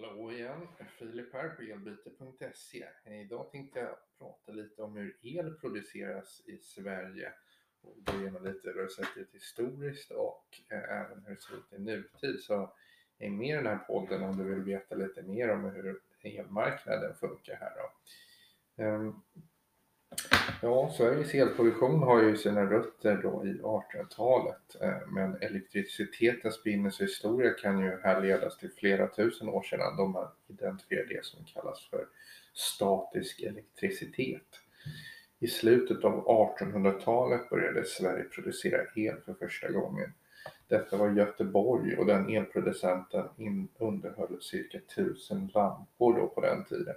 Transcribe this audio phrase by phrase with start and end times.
[0.00, 0.68] Hallå igen,
[0.98, 2.86] Filip här på elbyte.se.
[3.04, 7.32] Eh, idag tänkte jag prata lite om hur el produceras i Sverige
[7.80, 11.56] och gå igenom lite hur det sett ut historiskt och eh, även hur det ser
[11.56, 12.40] ut i nutid.
[12.40, 12.74] Så
[13.18, 17.14] häng med i den här podden om du vill veta lite mer om hur elmarknaden
[17.14, 17.72] funkar här.
[17.76, 17.92] Då.
[18.84, 19.14] Ehm,
[20.62, 27.78] Ja, Sveriges elproduktion har ju sina rötter då i 1800-talet, eh, men elektricitetens begynnelsehistoria kan
[27.78, 32.06] ju härledas till flera tusen år sedan då man identifierade det som kallas för
[32.54, 34.60] statisk elektricitet.
[35.38, 40.12] I slutet av 1800-talet började Sverige producera el för första gången.
[40.68, 43.28] Detta var Göteborg och den elproducenten
[43.78, 46.94] underhöll cirka tusen lampor då på den tiden.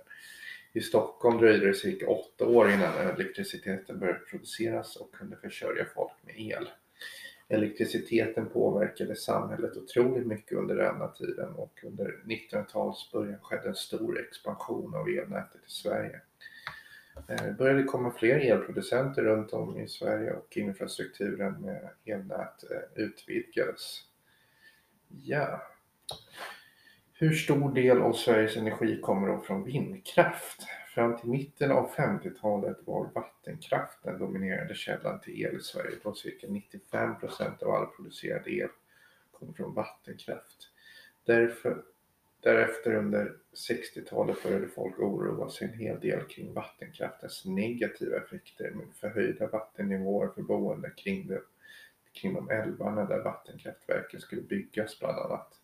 [0.73, 6.11] I Stockholm dröjde det cirka åtta år innan elektriciteten började produceras och kunde försörja folk
[6.21, 6.69] med el.
[7.47, 14.19] Elektriciteten påverkade samhället otroligt mycket under denna tiden och under 1900-talets början skedde en stor
[14.19, 16.21] expansion av elnätet i Sverige.
[17.29, 23.03] Eh, det började komma fler elproducenter runt om i Sverige och infrastrukturen med elnät eh,
[23.03, 23.99] utvidgades.
[25.07, 25.61] Ja.
[27.23, 30.67] Hur stor del av Sveriges energi kommer då från vindkraft?
[30.93, 36.13] Fram till mitten av 50-talet var vattenkraft den dominerande källan till el i Sverige då
[36.13, 38.69] cirka 95 procent av all producerad el
[39.31, 40.69] kom från vattenkraft.
[41.25, 41.83] Därför,
[42.39, 43.35] därefter under
[43.69, 50.27] 60-talet började folk oroa sig en hel del kring vattenkraftens negativa effekter med förhöjda vattennivåer
[50.27, 51.41] för boende kring, det,
[52.13, 55.59] kring de älvarna där vattenkraftverken skulle byggas bland annat.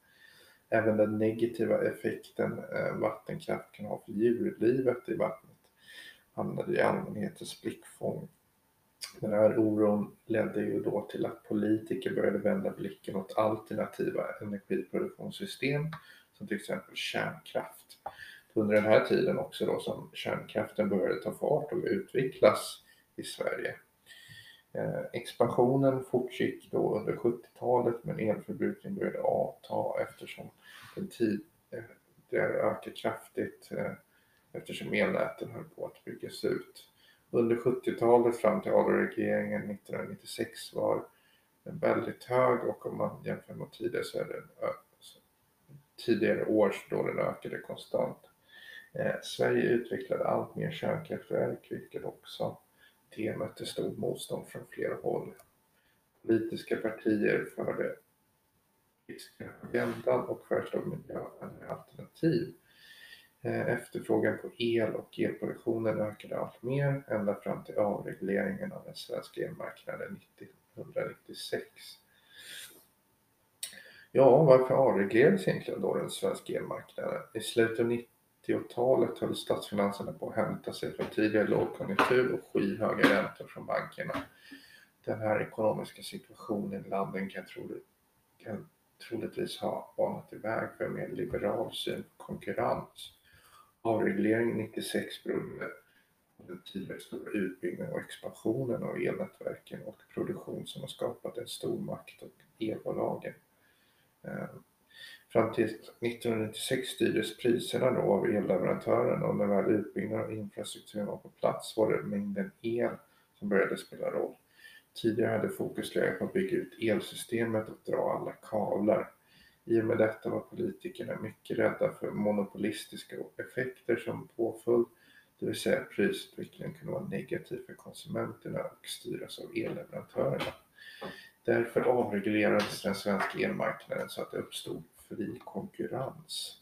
[0.69, 5.57] Även den negativa effekten eh, vattenkraft kan ha för djurlivet i vattnet
[6.33, 8.29] hamnade i allmänhetens blickfång.
[9.19, 15.87] Den här oron ledde ju då till att politiker började vända blicken åt alternativa energiproduktionssystem
[16.33, 17.85] som till exempel kärnkraft.
[18.53, 22.83] Under den här tiden också då som kärnkraften började ta fart och utvecklas
[23.15, 23.75] i Sverige.
[24.73, 30.49] Eh, expansionen fortgick då under 70-talet men elförbrukningen började avta eftersom
[30.95, 31.41] den tid,
[31.71, 31.83] eh,
[32.29, 33.91] det ökade kraftigt eh,
[34.51, 36.87] eftersom elnäten höll på att byggas ut.
[37.31, 41.05] Under 70-talet fram till avregleringen 1996 var
[41.63, 45.19] den väldigt hög och om man jämför med tidigare så är det alltså,
[46.05, 48.17] tidigare år då den ökade konstant.
[49.23, 52.57] Sverige utvecklade allt mer kärnkraftverk vilket också
[53.15, 55.33] det mötte stort motstånd från flera håll.
[56.21, 57.95] Politiska partier förde
[59.61, 62.53] agendan och föreslog miljövänliga alternativ.
[63.41, 68.95] Eh, efterfrågan på el och elproduktionen ökade allt mer ända fram till avregleringen av den
[68.95, 71.65] svenska elmarknaden 1996.
[74.11, 77.21] Ja, varför avreglerades egentligen då den svenska elmarknaden?
[77.33, 78.05] I slutet av
[78.49, 84.23] 90-talet höll statsfinanserna på att hämta sig från tidigare lågkonjunktur och skyhöga räntor från bankerna.
[85.05, 87.87] Den här ekonomiska situationen i landet kan, troligt,
[88.37, 88.69] kan
[89.09, 93.13] troligtvis ha banat iväg för en mer liberal syn på konkurrens.
[93.81, 95.69] Avregleringen 96 berodde
[96.37, 101.47] på den tidigare stora utbyggnaden och expansionen av elnätverken och produktion som har skapat en
[101.47, 103.33] stor makt och elbolagen.
[104.23, 104.63] Ehm,
[105.29, 111.17] Fram till 1996 styrdes priserna då av elleverantören och när väl utbyggnaden av infrastrukturen var
[111.17, 112.91] på plats var det mängden el
[113.35, 114.35] som började spela roll.
[115.01, 119.11] Tidigare hade fokus legat på att bygga ut elsystemet och dra alla kablar.
[119.65, 124.85] I och med detta var politikerna mycket rädda för monopolistiska effekter som påföljd,
[125.39, 130.53] det vill säga att prisutvecklingen kunde vara negativ för konsumenterna och styras av elleverantörerna.
[131.49, 136.61] Därför avreglerades den svenska elmarknaden så att det uppstod fri konkurrens.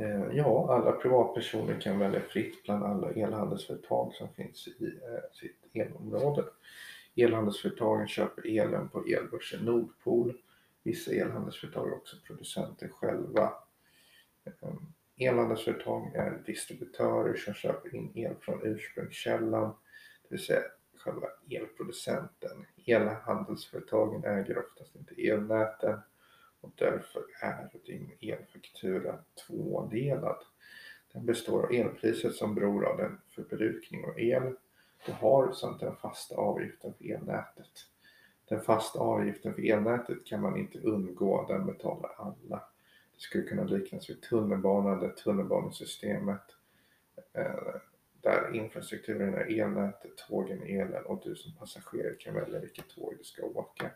[0.00, 5.56] Eh, ja, alla privatpersoner kan välja fritt bland alla elhandelsföretag som finns i eh, sitt
[5.72, 6.44] elområde.
[7.16, 10.36] Elhandelsföretagen köper elen på elbörsen Nordpol.
[10.82, 13.52] Vissa elhandelsföretag är också producenter själva.
[14.44, 14.74] Eh,
[15.16, 19.74] elhandelsföretag är distributörer som köper in el från ursprungskällan,
[20.22, 20.62] det vill säga
[21.00, 22.66] själva elproducenten.
[22.86, 25.98] Elhandelsföretagen äger oftast inte elnäten
[26.60, 30.44] och därför är din elfaktura tvådelad.
[31.12, 34.54] Den består av elpriset som beror av den förbrukning av el
[35.06, 37.86] du har samt den fasta avgiften för elnätet.
[38.48, 42.62] Den fasta avgiften för elnätet kan man inte undgå, den betalar alla.
[43.14, 46.42] Det skulle kunna liknas vid tunnelbanan där tunnelbanesystemet
[47.32, 47.74] eh,
[48.30, 53.14] där infrastrukturen är elnätet, tågen är elen och du som passagerare kan välja vilket tåg
[53.18, 53.90] du ska åka.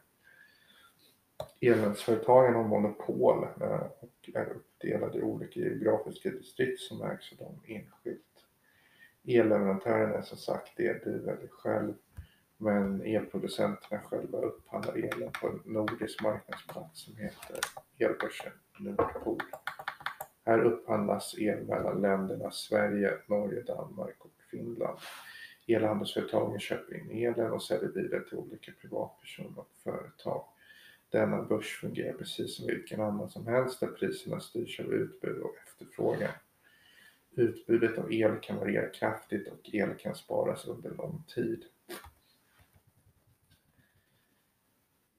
[1.61, 7.61] Elnätsföretagen har monopol eh, och är uppdelade i olika geografiska distrikt som ägs av dem
[7.67, 8.21] enskilt.
[9.27, 11.95] Elleverantören är som sagt det du väljer själv
[12.57, 17.61] men elproducenterna själva upphandlar elen på en nordisk marknadsplats som heter
[17.99, 19.39] Elbörsen Nordpol.
[20.47, 24.24] Här upphandlas el mellan länderna Sverige, Norge, Danmark
[24.75, 24.99] bland
[25.67, 30.45] elhandelsföretag Elhandelsföretagen köper in elen och säljer vidare till olika privatpersoner och företag.
[31.11, 35.57] Denna börs fungerar precis som vilken annan som helst där priserna styrs av utbud och
[35.67, 36.31] efterfrågan.
[37.31, 41.65] Utbudet av el kan variera kraftigt och el kan sparas under lång tid.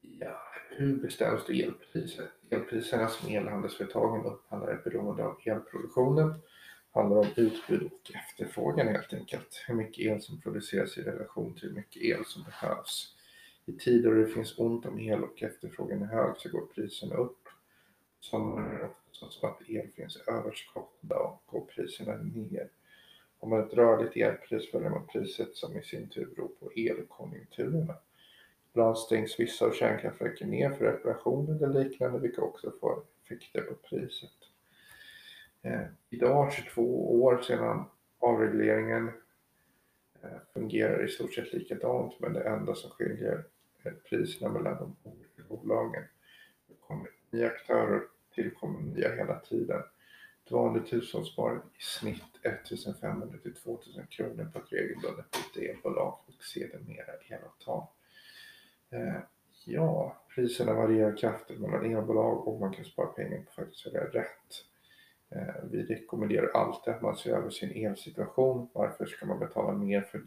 [0.02, 2.30] Ja, hur bestäms då elpriset?
[2.50, 6.34] Elpriserna som elhandelsföretagen upphandlar är beroende av elproduktionen,
[6.96, 9.64] handlar om utbud och efterfrågan helt enkelt.
[9.68, 13.16] Hur mycket el som produceras i relation till hur mycket el som behövs.
[13.66, 17.16] I tider då det finns ont om el och efterfrågan är hög så går priserna
[17.16, 17.48] upp.
[18.20, 22.70] Sommaren är ofta så att el finns överskott och går priserna ner.
[23.40, 26.72] Om man har ett rörligt elpris följer man priset som i sin tur beror på
[26.76, 27.96] elkonjunkturerna.
[28.72, 33.74] Ibland stängs vissa av kärnkraftverken ner för reparation eller liknande vilka också får effekter på
[33.74, 34.55] priset.
[35.66, 37.84] Eh, idag, 22 år sedan
[38.20, 39.12] avregleringen,
[40.24, 43.44] eh, fungerar i stort sett likadant men det enda som skiljer
[43.84, 46.04] är priserna mellan de olika bolagen.
[46.68, 48.02] Det kommer nya aktörer,
[48.36, 49.82] tillkommer nya hela tiden.
[50.46, 56.44] Ett vanligt hushållssparande i snitt 1500 till 2000 kronor på ett regelbundet byte elbolag och
[56.44, 57.84] sedermera elavtal.
[58.90, 59.20] Eh,
[59.66, 64.02] ja, priserna varierar kraftigt mellan elbolag och man kan spara pengar på att faktiskt välja
[64.02, 64.66] rätt.
[65.36, 68.70] Eh, vi rekommenderar alltid att man ser över sin elsituation.
[68.74, 70.22] Varför ska man betala mer för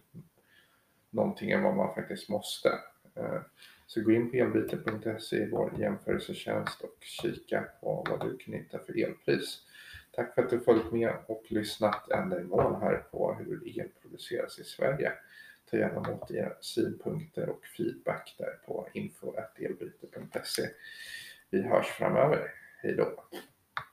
[1.10, 2.68] någonting än vad man faktiskt måste?
[3.14, 3.40] Eh,
[3.86, 8.78] så gå in på elbyte.se i vår jämförelsetjänst och kika på vad du kan hitta
[8.78, 9.62] för elpris.
[10.12, 13.88] Tack för att du följt med och lyssnat ända i mål här på hur el
[14.02, 15.12] produceras i Sverige.
[15.70, 20.62] Ta gärna emot era synpunkter och feedback där på info.elbyte.se.
[21.50, 22.50] Vi hörs framöver.
[22.82, 23.24] Hej då!